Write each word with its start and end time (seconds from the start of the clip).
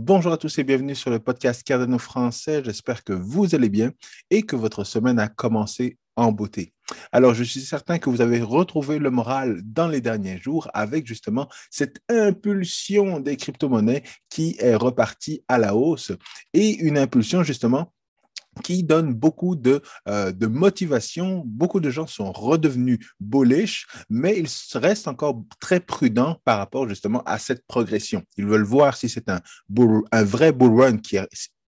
Bonjour 0.00 0.32
à 0.32 0.36
tous 0.36 0.56
et 0.60 0.62
bienvenue 0.62 0.94
sur 0.94 1.10
le 1.10 1.18
podcast 1.18 1.64
Cardano 1.64 1.98
français. 1.98 2.62
J'espère 2.64 3.02
que 3.02 3.12
vous 3.12 3.56
allez 3.56 3.68
bien 3.68 3.90
et 4.30 4.42
que 4.42 4.54
votre 4.54 4.84
semaine 4.84 5.18
a 5.18 5.26
commencé 5.26 5.98
en 6.14 6.30
beauté. 6.30 6.72
Alors, 7.10 7.34
je 7.34 7.42
suis 7.42 7.62
certain 7.62 7.98
que 7.98 8.08
vous 8.08 8.20
avez 8.20 8.40
retrouvé 8.40 9.00
le 9.00 9.10
moral 9.10 9.60
dans 9.64 9.88
les 9.88 10.00
derniers 10.00 10.38
jours 10.38 10.70
avec 10.72 11.04
justement 11.04 11.48
cette 11.68 11.98
impulsion 12.08 13.18
des 13.18 13.36
crypto-monnaies 13.36 14.04
qui 14.30 14.54
est 14.60 14.76
repartie 14.76 15.42
à 15.48 15.58
la 15.58 15.74
hausse 15.74 16.12
et 16.54 16.76
une 16.76 16.96
impulsion 16.96 17.42
justement 17.42 17.92
qui 18.62 18.82
donne 18.82 19.12
beaucoup 19.14 19.56
de, 19.56 19.82
euh, 20.08 20.32
de, 20.32 20.46
motivation. 20.46 21.42
Beaucoup 21.46 21.80
de 21.80 21.90
gens 21.90 22.06
sont 22.06 22.32
redevenus 22.32 22.98
bullish, 23.20 23.86
mais 24.10 24.38
ils 24.38 24.48
restent 24.78 25.08
encore 25.08 25.42
très 25.60 25.80
prudents 25.80 26.40
par 26.44 26.58
rapport 26.58 26.88
justement 26.88 27.22
à 27.24 27.38
cette 27.38 27.66
progression. 27.66 28.22
Ils 28.36 28.46
veulent 28.46 28.64
voir 28.64 28.96
si 28.96 29.08
c'est 29.08 29.28
un, 29.28 29.40
vrai 30.24 30.52
bull 30.52 30.80
run 30.80 30.98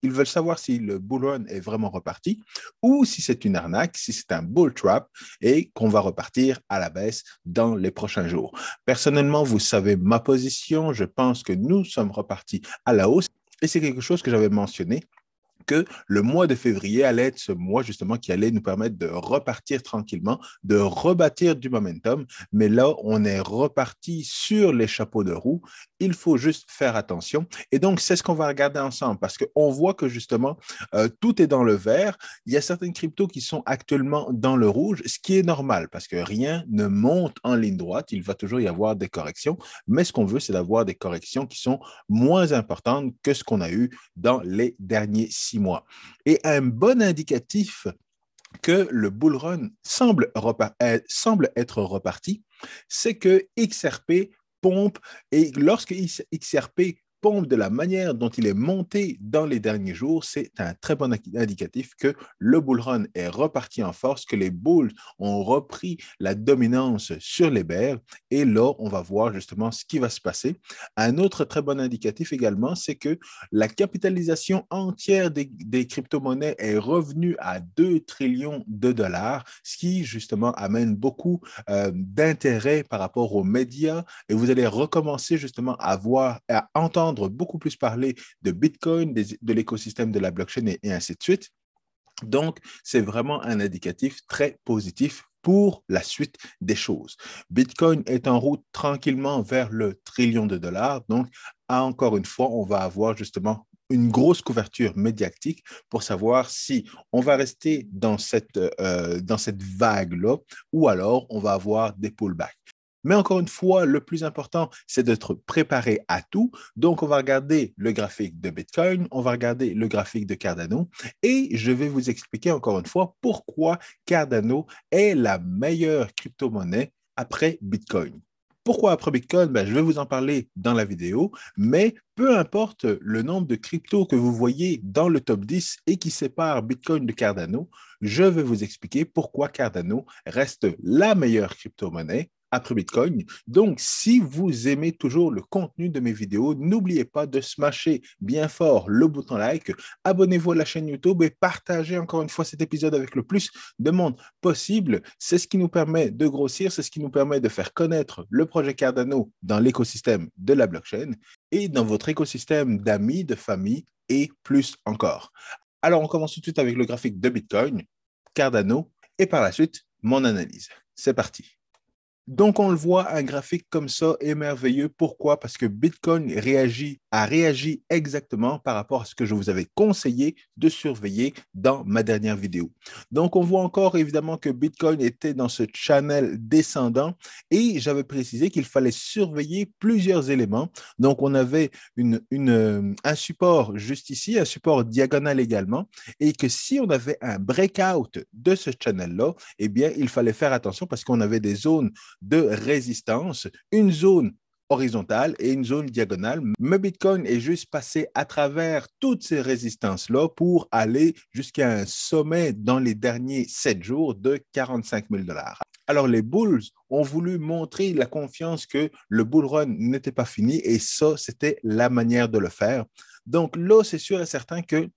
ils 0.02 0.12
veulent 0.12 0.26
savoir 0.26 0.58
si 0.58 0.78
le 0.78 0.98
bull 0.98 1.24
run 1.24 1.44
est 1.46 1.60
vraiment 1.60 1.90
reparti 1.90 2.40
ou 2.82 3.04
si 3.04 3.22
c'est 3.22 3.44
une 3.44 3.56
arnaque, 3.56 3.96
si 3.96 4.12
c'est 4.12 4.30
un 4.32 4.42
bull 4.42 4.72
trap 4.72 5.08
et 5.40 5.70
qu'on 5.74 5.88
va 5.88 6.00
repartir 6.00 6.60
à 6.68 6.78
la 6.78 6.90
baisse 6.90 7.24
dans 7.44 7.74
les 7.74 7.90
prochains 7.90 8.28
jours. 8.28 8.56
Personnellement, 8.84 9.42
vous 9.42 9.58
savez 9.58 9.96
ma 9.96 10.20
position. 10.20 10.92
Je 10.92 11.04
pense 11.04 11.42
que 11.42 11.52
nous 11.52 11.84
sommes 11.84 12.10
repartis 12.10 12.62
à 12.84 12.92
la 12.92 13.08
hausse 13.08 13.28
et 13.62 13.66
c'est 13.66 13.80
quelque 13.80 14.00
chose 14.00 14.22
que 14.22 14.30
j'avais 14.30 14.50
mentionné 14.50 15.02
que 15.66 15.84
le 16.06 16.22
mois 16.22 16.46
de 16.46 16.54
février 16.54 17.04
allait 17.04 17.24
être 17.24 17.38
ce 17.38 17.52
mois 17.52 17.82
justement 17.82 18.16
qui 18.16 18.32
allait 18.32 18.50
nous 18.50 18.62
permettre 18.62 18.96
de 18.96 19.06
repartir 19.06 19.82
tranquillement, 19.82 20.40
de 20.64 20.76
rebâtir 20.76 21.56
du 21.56 21.68
momentum. 21.68 22.26
Mais 22.52 22.68
là, 22.68 22.94
on 23.02 23.24
est 23.24 23.40
reparti 23.40 24.24
sur 24.24 24.72
les 24.72 24.86
chapeaux 24.86 25.24
de 25.24 25.32
roue. 25.32 25.60
Il 25.98 26.14
faut 26.14 26.36
juste 26.36 26.66
faire 26.68 26.96
attention. 26.96 27.46
Et 27.72 27.78
donc, 27.78 28.00
c'est 28.00 28.16
ce 28.16 28.22
qu'on 28.22 28.34
va 28.34 28.46
regarder 28.48 28.80
ensemble 28.80 29.18
parce 29.18 29.36
qu'on 29.38 29.70
voit 29.70 29.94
que 29.94 30.08
justement, 30.08 30.56
euh, 30.94 31.08
tout 31.20 31.42
est 31.42 31.46
dans 31.46 31.64
le 31.64 31.74
vert. 31.74 32.16
Il 32.46 32.52
y 32.52 32.56
a 32.56 32.60
certaines 32.60 32.92
cryptos 32.92 33.26
qui 33.26 33.40
sont 33.40 33.62
actuellement 33.66 34.28
dans 34.32 34.56
le 34.56 34.68
rouge, 34.68 35.02
ce 35.06 35.18
qui 35.18 35.38
est 35.38 35.42
normal 35.42 35.88
parce 35.90 36.06
que 36.06 36.16
rien 36.16 36.64
ne 36.68 36.86
monte 36.86 37.36
en 37.42 37.54
ligne 37.54 37.76
droite. 37.76 38.12
Il 38.12 38.22
va 38.22 38.34
toujours 38.34 38.60
y 38.60 38.68
avoir 38.68 38.96
des 38.96 39.08
corrections. 39.08 39.58
Mais 39.86 40.04
ce 40.04 40.12
qu'on 40.12 40.24
veut, 40.24 40.40
c'est 40.40 40.52
d'avoir 40.52 40.84
des 40.84 40.94
corrections 40.94 41.46
qui 41.46 41.60
sont 41.60 41.80
moins 42.08 42.52
importantes 42.52 43.14
que 43.22 43.34
ce 43.34 43.44
qu'on 43.44 43.60
a 43.60 43.70
eu 43.70 43.90
dans 44.16 44.40
les 44.42 44.76
derniers 44.78 45.28
six 45.30 45.55
mois. 45.58 45.84
Et 46.24 46.40
un 46.44 46.62
bon 46.62 47.02
indicatif 47.02 47.86
que 48.62 48.88
le 48.90 49.10
bull 49.10 49.36
run 49.36 49.68
semble, 49.82 50.32
euh, 50.82 51.00
semble 51.08 51.50
être 51.56 51.82
reparti, 51.82 52.42
c'est 52.88 53.16
que 53.16 53.46
XRP 53.58 54.30
pompe 54.60 54.98
et 55.32 55.52
lorsque 55.56 55.94
XRP 55.94 56.98
de 57.26 57.56
la 57.56 57.70
manière 57.70 58.14
dont 58.14 58.28
il 58.28 58.46
est 58.46 58.54
monté 58.54 59.18
dans 59.20 59.46
les 59.46 59.58
derniers 59.58 59.94
jours, 59.94 60.22
c'est 60.22 60.52
un 60.58 60.74
très 60.74 60.94
bon 60.94 61.12
indicatif 61.34 61.94
que 61.98 62.14
le 62.38 62.60
bull 62.60 62.80
run 62.80 63.04
est 63.16 63.26
reparti 63.26 63.82
en 63.82 63.92
force, 63.92 64.24
que 64.24 64.36
les 64.36 64.50
bulls 64.50 64.92
ont 65.18 65.42
repris 65.42 65.98
la 66.20 66.36
dominance 66.36 67.12
sur 67.18 67.50
les 67.50 67.64
bears. 67.64 67.98
Et 68.30 68.44
là, 68.44 68.72
on 68.78 68.88
va 68.88 69.00
voir 69.00 69.32
justement 69.32 69.72
ce 69.72 69.84
qui 69.84 69.98
va 69.98 70.08
se 70.08 70.20
passer. 70.20 70.54
Un 70.96 71.18
autre 71.18 71.44
très 71.44 71.62
bon 71.62 71.80
indicatif 71.80 72.32
également, 72.32 72.76
c'est 72.76 72.94
que 72.94 73.18
la 73.50 73.66
capitalisation 73.66 74.64
entière 74.70 75.32
des, 75.32 75.86
crypto-monnaies 75.88 76.54
est 76.58 76.78
revenue 76.78 77.34
à 77.40 77.58
2 77.58 78.00
trillions 78.00 78.62
de 78.68 78.92
dollars, 78.92 79.44
ce 79.64 79.76
qui 79.76 80.04
justement 80.04 80.52
amène 80.52 80.94
beaucoup 80.94 81.40
euh, 81.70 81.90
d'intérêt 81.92 82.84
par 82.84 83.00
rapport 83.00 83.34
aux 83.34 83.44
médias. 83.44 84.04
Et 84.28 84.34
vous 84.34 84.50
allez 84.50 84.66
recommencer 84.66 85.38
justement 85.38 85.74
à 85.78 85.96
voir, 85.96 86.38
à 86.48 86.68
entendre 86.74 87.15
beaucoup 87.28 87.58
plus 87.58 87.76
parler 87.76 88.14
de 88.42 88.52
Bitcoin, 88.52 89.12
de 89.14 89.52
l'écosystème 89.52 90.12
de 90.12 90.18
la 90.18 90.30
blockchain 90.30 90.66
et, 90.66 90.92
ainsi 90.92 91.12
de 91.12 91.22
suite. 91.22 91.50
Donc, 92.22 92.58
c'est 92.82 93.00
vraiment 93.00 93.42
un 93.42 93.60
indicatif 93.60 94.20
très 94.26 94.58
positif 94.64 95.24
pour 95.42 95.84
la 95.88 96.02
suite 96.02 96.36
des 96.60 96.74
choses. 96.74 97.16
Bitcoin 97.50 98.02
est 98.06 98.26
en 98.26 98.40
route 98.40 98.64
tranquillement 98.72 99.42
vers 99.42 99.70
le 99.70 100.00
trillion 100.04 100.46
de 100.46 100.56
dollars. 100.56 101.02
Donc, 101.08 101.28
encore 101.68 102.16
une 102.16 102.24
fois, 102.24 102.50
on 102.50 102.64
va 102.64 102.78
avoir 102.78 103.16
justement 103.16 103.66
une 103.90 104.10
grosse 104.10 104.42
couverture 104.42 104.96
médiatique 104.96 105.62
pour 105.88 106.02
savoir 106.02 106.50
si 106.50 106.88
on 107.12 107.20
va 107.20 107.36
rester 107.36 107.86
dans 107.92 108.18
cette, 108.18 108.56
euh, 108.56 109.20
vague-là 109.78 110.36
ou 110.72 110.88
alors 110.88 111.26
on 111.30 111.38
va 111.38 111.52
avoir 111.52 111.94
des 111.94 112.10
pullbacks. 112.10 112.65
Mais 113.06 113.14
encore 113.14 113.38
une 113.38 113.46
fois, 113.46 113.86
le 113.86 114.00
plus 114.00 114.24
important, 114.24 114.68
c'est 114.88 115.04
d'être 115.04 115.34
préparé 115.34 116.00
à 116.08 116.22
tout. 116.22 116.50
Donc, 116.74 117.04
on 117.04 117.06
va 117.06 117.18
regarder 117.18 117.72
le 117.76 117.92
graphique 117.92 118.40
de 118.40 118.50
Bitcoin, 118.50 119.06
on 119.12 119.20
va 119.20 119.30
regarder 119.30 119.74
le 119.74 119.86
graphique 119.86 120.26
de 120.26 120.34
Cardano 120.34 120.90
et 121.22 121.56
je 121.56 121.70
vais 121.70 121.88
vous 121.88 122.10
expliquer 122.10 122.50
encore 122.50 122.80
une 122.80 122.86
fois 122.86 123.14
pourquoi 123.20 123.78
Cardano 124.06 124.66
est 124.90 125.14
la 125.14 125.38
meilleure 125.38 126.12
crypto-monnaie 126.14 126.92
après 127.14 127.58
Bitcoin. 127.62 128.20
Pourquoi 128.64 128.90
après 128.90 129.12
Bitcoin? 129.12 129.50
Ben, 129.50 129.64
Je 129.64 129.72
vais 129.72 129.82
vous 129.82 129.98
en 129.98 130.06
parler 130.06 130.48
dans 130.56 130.74
la 130.74 130.84
vidéo, 130.84 131.30
mais 131.56 131.94
peu 132.16 132.36
importe 132.36 132.86
le 133.00 133.22
nombre 133.22 133.46
de 133.46 133.54
cryptos 133.54 134.06
que 134.06 134.16
vous 134.16 134.32
voyez 134.32 134.80
dans 134.82 135.08
le 135.08 135.20
top 135.20 135.44
10 135.44 135.76
et 135.86 135.96
qui 135.96 136.10
sépare 136.10 136.64
Bitcoin 136.64 137.06
de 137.06 137.12
Cardano, 137.12 137.70
je 138.00 138.24
vais 138.24 138.42
vous 138.42 138.64
expliquer 138.64 139.04
pourquoi 139.04 139.48
Cardano 139.48 140.06
reste 140.26 140.66
la 140.82 141.14
meilleure 141.14 141.54
crypto-monnaie 141.54 142.30
Bitcoin. 142.74 143.24
Donc, 143.46 143.78
si 143.80 144.20
vous 144.20 144.68
aimez 144.68 144.92
toujours 144.92 145.30
le 145.30 145.42
contenu 145.42 145.88
de 145.88 146.00
mes 146.00 146.12
vidéos, 146.12 146.54
n'oubliez 146.54 147.04
pas 147.04 147.26
de 147.26 147.40
smasher 147.40 148.02
bien 148.20 148.48
fort 148.48 148.88
le 148.88 149.06
bouton 149.06 149.36
like, 149.36 149.72
abonnez-vous 150.04 150.52
à 150.52 150.54
la 150.56 150.64
chaîne 150.64 150.88
YouTube 150.88 151.22
et 151.22 151.30
partagez 151.30 151.98
encore 151.98 152.22
une 152.22 152.28
fois 152.28 152.44
cet 152.44 152.60
épisode 152.62 152.94
avec 152.94 153.14
le 153.14 153.22
plus 153.22 153.50
de 153.78 153.90
monde 153.90 154.20
possible. 154.40 155.02
C'est 155.18 155.38
ce 155.38 155.46
qui 155.46 155.58
nous 155.58 155.68
permet 155.68 156.10
de 156.10 156.26
grossir, 156.26 156.72
c'est 156.72 156.82
ce 156.82 156.90
qui 156.90 157.00
nous 157.00 157.10
permet 157.10 157.40
de 157.40 157.48
faire 157.48 157.72
connaître 157.72 158.26
le 158.30 158.46
projet 158.46 158.74
Cardano 158.74 159.30
dans 159.42 159.58
l'écosystème 159.58 160.28
de 160.36 160.52
la 160.52 160.66
blockchain 160.66 161.12
et 161.50 161.68
dans 161.68 161.84
votre 161.84 162.08
écosystème 162.08 162.78
d'amis, 162.78 163.24
de 163.24 163.34
famille 163.34 163.86
et 164.08 164.30
plus 164.42 164.76
encore. 164.84 165.32
Alors, 165.82 166.02
on 166.02 166.06
commence 166.06 166.34
tout 166.34 166.40
de 166.40 166.44
suite 166.44 166.58
avec 166.58 166.76
le 166.76 166.84
graphique 166.84 167.20
de 167.20 167.28
Bitcoin, 167.28 167.82
Cardano 168.34 168.90
et 169.18 169.26
par 169.26 169.42
la 169.42 169.52
suite, 169.52 169.84
mon 170.02 170.24
analyse. 170.24 170.68
C'est 170.94 171.14
parti. 171.14 171.55
Donc, 172.26 172.58
on 172.58 172.70
le 172.70 172.76
voit, 172.76 173.12
un 173.12 173.22
graphique 173.22 173.66
comme 173.70 173.88
ça 173.88 174.16
est 174.20 174.34
merveilleux. 174.34 174.88
Pourquoi? 174.88 175.38
Parce 175.38 175.56
que 175.56 175.66
Bitcoin 175.66 176.32
réagit, 176.38 177.00
a 177.16 177.24
réagi 177.24 177.82
exactement 177.88 178.58
par 178.58 178.74
rapport 178.74 179.02
à 179.02 179.04
ce 179.06 179.14
que 179.14 179.24
je 179.24 179.34
vous 179.34 179.48
avais 179.48 179.66
conseillé 179.74 180.36
de 180.58 180.68
surveiller 180.68 181.32
dans 181.54 181.82
ma 181.84 182.02
dernière 182.02 182.36
vidéo. 182.36 182.70
Donc, 183.10 183.36
on 183.36 183.40
voit 183.40 183.62
encore 183.62 183.96
évidemment 183.96 184.36
que 184.36 184.50
Bitcoin 184.50 185.00
était 185.00 185.32
dans 185.32 185.48
ce 185.48 185.62
channel 185.72 186.36
descendant 186.38 187.14
et 187.50 187.80
j'avais 187.80 188.04
précisé 188.04 188.50
qu'il 188.50 188.66
fallait 188.66 188.90
surveiller 188.90 189.72
plusieurs 189.78 190.30
éléments. 190.30 190.68
Donc, 190.98 191.22
on 191.22 191.34
avait 191.34 191.70
une, 191.96 192.20
un 193.02 193.14
support 193.14 193.78
juste 193.78 194.10
ici, 194.10 194.38
un 194.38 194.44
support 194.44 194.84
diagonal 194.84 195.40
également, 195.40 195.88
et 196.20 196.34
que 196.34 196.48
si 196.48 196.80
on 196.80 196.90
avait 196.90 197.16
un 197.22 197.38
breakout 197.38 198.18
de 198.34 198.54
ce 198.54 198.70
channel-là, 198.78 199.32
eh 199.58 199.68
bien, 199.68 199.90
il 199.96 200.10
fallait 200.10 200.34
faire 200.34 200.52
attention 200.52 200.86
parce 200.86 201.02
qu'on 201.02 201.22
avait 201.22 201.40
des 201.40 201.54
zones 201.54 201.92
de 202.20 202.40
résistance, 202.40 203.48
une 203.72 203.90
zone 203.90 204.34
horizontale 204.68 205.34
et 205.38 205.52
une 205.52 205.64
zone 205.64 205.86
diagonale. 205.86 206.42
Mais 206.58 206.78
Bitcoin 206.78 207.26
est 207.26 207.40
juste 207.40 207.70
passé 207.70 208.08
à 208.14 208.24
travers 208.24 208.86
toutes 209.00 209.22
ces 209.22 209.40
résistances-là 209.40 210.28
pour 210.28 210.68
aller 210.70 211.14
jusqu'à 211.32 211.70
un 211.70 211.86
sommet 211.86 212.52
dans 212.52 212.78
les 212.78 212.94
derniers 212.94 213.46
sept 213.48 213.82
jours 213.82 214.14
de 214.14 214.40
45 214.52 215.06
000 215.10 215.24
dollars. 215.24 215.60
Alors, 215.86 216.08
les 216.08 216.22
Bulls 216.22 216.64
ont 216.90 217.02
voulu 217.02 217.38
montrer 217.38 217.92
la 217.92 218.06
confiance 218.06 218.66
que 218.66 218.90
le 219.08 219.24
bull 219.24 219.46
run 219.46 219.66
n'était 219.66 220.12
pas 220.12 220.24
fini 220.24 220.56
et 220.64 220.78
ça, 220.78 221.16
c'était 221.16 221.58
la 221.62 221.88
manière 221.88 222.28
de 222.28 222.38
le 222.38 222.48
faire. 222.48 222.84
Donc 223.24 223.56
là, 223.56 223.82
c'est 223.84 223.98
sûr 223.98 224.20
et 224.20 224.26
certain 224.26 224.62
que 224.62 224.88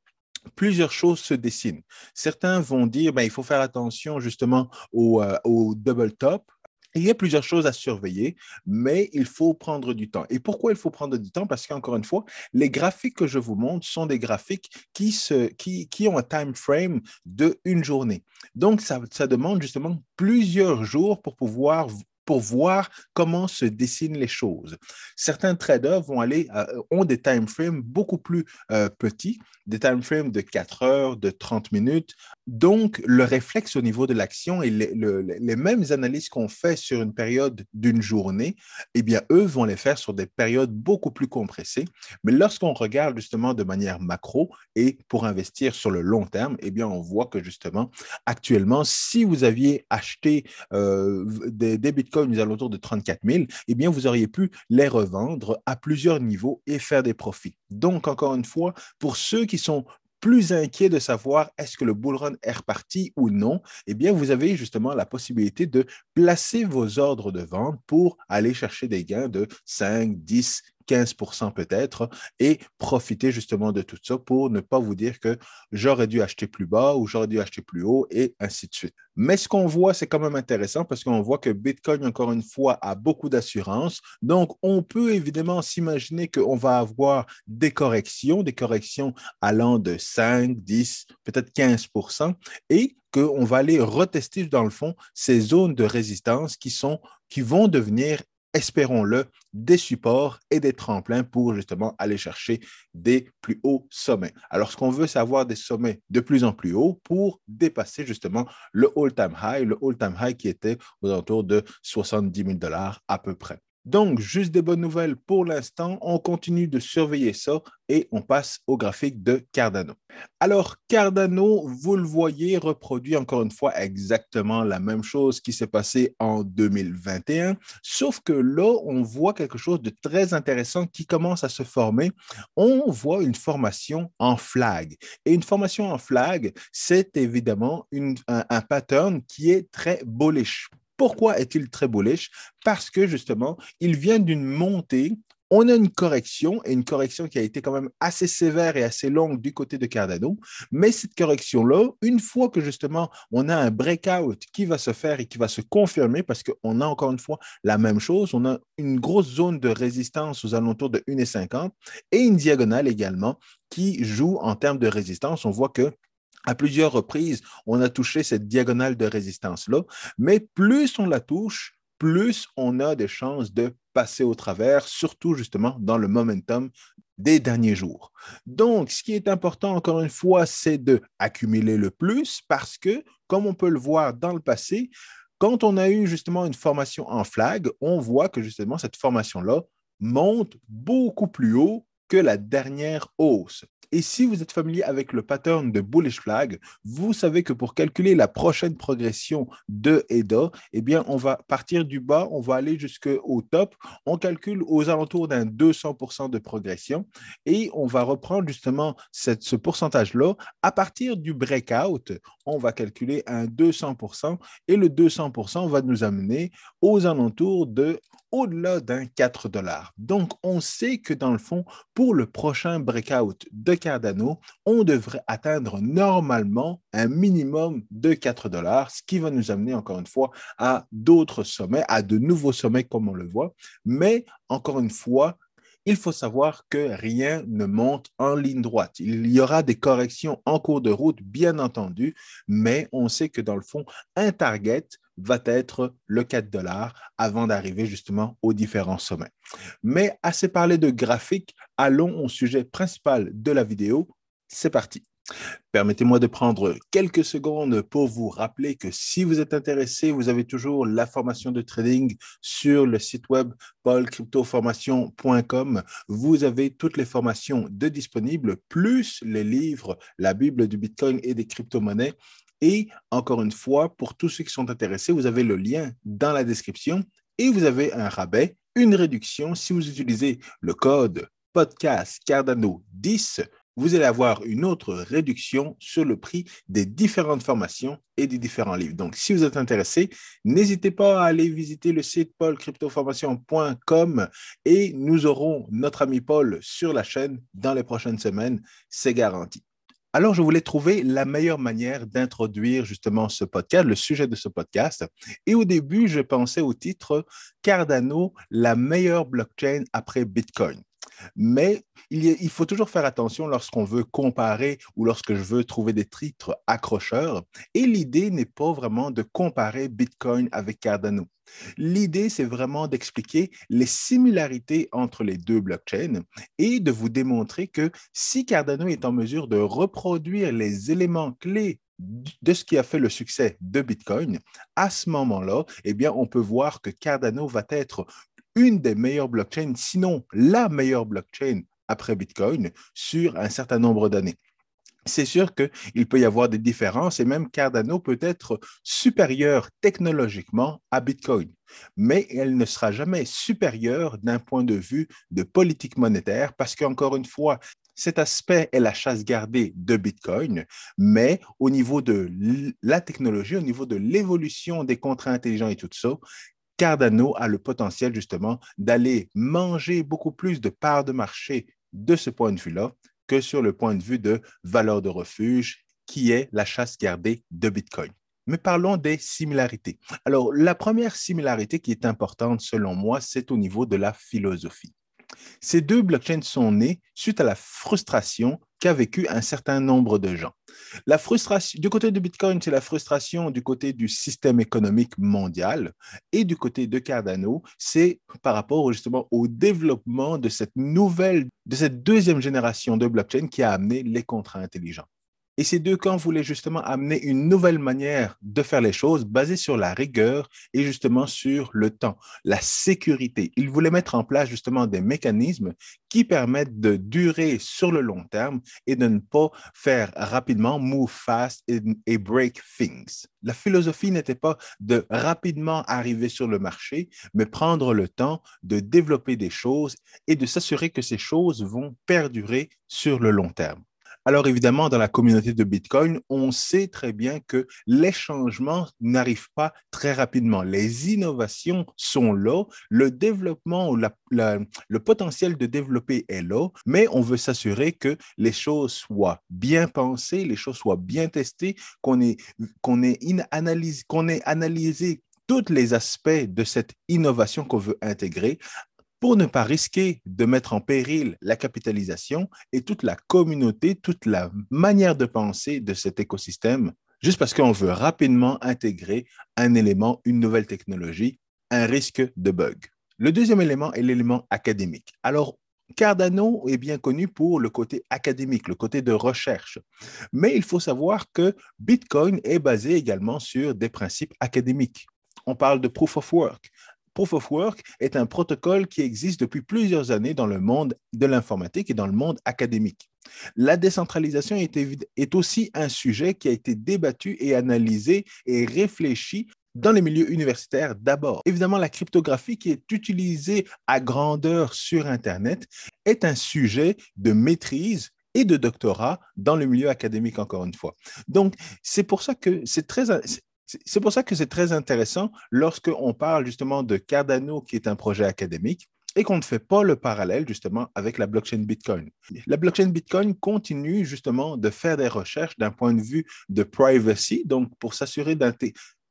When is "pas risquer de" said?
459.45-460.45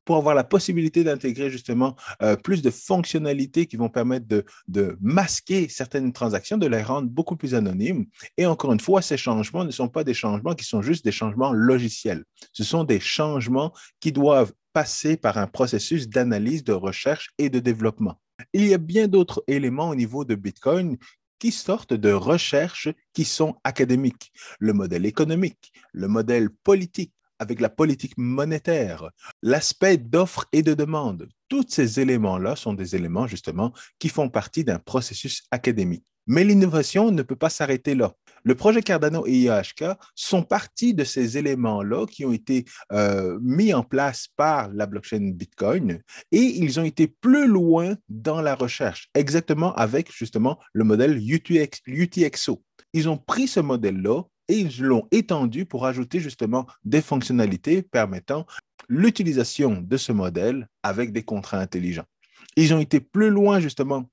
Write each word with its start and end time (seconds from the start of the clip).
pour 0.09 0.17
avoir 0.17 0.33
la 0.33 0.43
possibilité 0.43 1.03
d'intégrer 1.03 1.51
justement 1.51 1.95
euh, 2.23 2.35
plus 2.35 2.63
de 2.63 2.71
fonctionnalités 2.71 3.67
qui 3.67 3.75
vont 3.75 3.89
permettre 3.89 4.25
de, 4.25 4.43
de, 4.67 4.97
masquer 5.01 5.69
certaines 5.69 6.11
transactions, 6.13 6.57
de 6.57 6.65
les 6.65 6.81
rendre 6.81 7.07
beaucoup 7.07 7.35
plus 7.35 7.53
anonymes. 7.53 8.07
Et 8.35 8.47
encore 8.47 8.73
une 8.73 8.79
fois, 8.79 9.03
ces 9.03 9.17
changements 9.17 9.65
ne 9.65 9.69
sont 9.69 9.87
pas 9.87 10.03
des 10.03 10.15
changements 10.15 10.55
qui 10.55 10.65
sont 10.65 10.81
juste 10.81 11.05
des 11.05 11.11
changements 11.11 11.53
logiciels. 11.53 12.23
Ce 12.53 12.63
sont 12.63 12.85
des 12.85 12.99
changements 12.99 13.71
qui 13.99 14.11
doivent 14.11 14.51
passer 14.73 15.15
par 15.15 15.37
un 15.37 15.45
processus 15.45 16.09
d'analyse, 16.09 16.63
de 16.63 16.73
recherche 16.73 17.29
et 17.37 17.51
de 17.51 17.59
développement. 17.59 18.19
Il 18.53 18.65
y 18.65 18.73
a 18.73 18.79
bien 18.79 19.07
d'autres 19.07 19.43
éléments 19.45 19.89
au 19.89 19.95
niveau 19.95 20.25
de 20.25 20.33
Bitcoin 20.33 20.97
qui 21.37 21.51
sortent 21.51 21.93
de 21.93 22.11
recherches 22.11 22.89
qui 23.13 23.25
sont 23.25 23.57
académiques. 23.63 24.31
Le 24.57 24.73
modèle 24.73 25.05
économique, 25.05 25.71
le 25.93 26.07
modèle 26.07 26.49
politique, 26.49 27.13
avec 27.39 27.59
la 27.59 27.69
politique 27.69 28.17
monétaire, 28.17 29.09
l'aspect 29.41 29.97
d'offre 29.97 30.45
et 30.51 30.61
de 30.61 30.73
demande. 30.73 31.29
Tous 31.47 31.65
ces 31.67 31.99
éléments-là 31.99 32.55
sont 32.55 32.73
des 32.73 32.95
éléments 32.95 33.27
justement 33.27 33.73
qui 33.97 34.09
font 34.09 34.29
partie 34.29 34.63
d'un 34.63 34.79
processus 34.79 35.43
académique. 35.51 36.05
Mais 36.27 36.43
l'innovation 36.43 37.11
ne 37.11 37.23
peut 37.23 37.35
pas 37.35 37.49
s'arrêter 37.49 37.95
là. 37.95 38.13
Le 38.43 38.53
projet 38.53 38.83
Cardano 38.83 39.25
et 39.25 39.33
IAHK 39.33 39.83
sont 40.13 40.43
partis 40.43 40.93
de 40.93 41.03
ces 41.03 41.37
éléments-là 41.37 42.05
qui 42.05 42.23
ont 42.23 42.31
été 42.31 42.65
euh, 42.91 43.39
mis 43.41 43.73
en 43.73 43.83
place 43.83 44.27
par 44.35 44.69
la 44.69 44.85
blockchain 44.85 45.31
Bitcoin 45.33 46.01
et 46.31 46.39
ils 46.39 46.79
ont 46.79 46.83
été 46.83 47.07
plus 47.07 47.47
loin 47.47 47.95
dans 48.09 48.41
la 48.41 48.53
recherche, 48.53 49.09
exactement 49.15 49.73
avec 49.73 50.13
justement 50.13 50.59
le 50.71 50.83
modèle 50.83 51.19
UTXO. 51.19 52.63
Ils 52.93 53.09
ont 53.09 53.17
pris 53.17 53.47
ce 53.47 53.59
modèle-là 53.59 54.21
et 54.49 54.59
ils 54.59 54.81
l'ont 54.81 55.07
étendu 55.11 55.65
pour 55.65 55.85
ajouter 55.85 56.19
justement 56.19 56.67
des 56.83 57.01
fonctionnalités 57.01 57.81
permettant 57.81 58.45
l'utilisation 58.89 59.81
de 59.81 59.95
ce 59.95 60.11
modèle 60.11 60.67
avec 60.83 61.13
des 61.13 61.23
contrats 61.23 61.59
intelligents. 61.59 62.05
Ils 62.57 62.73
ont 62.73 62.79
été 62.79 62.99
plus 62.99 63.29
loin 63.29 63.59
justement 63.59 64.09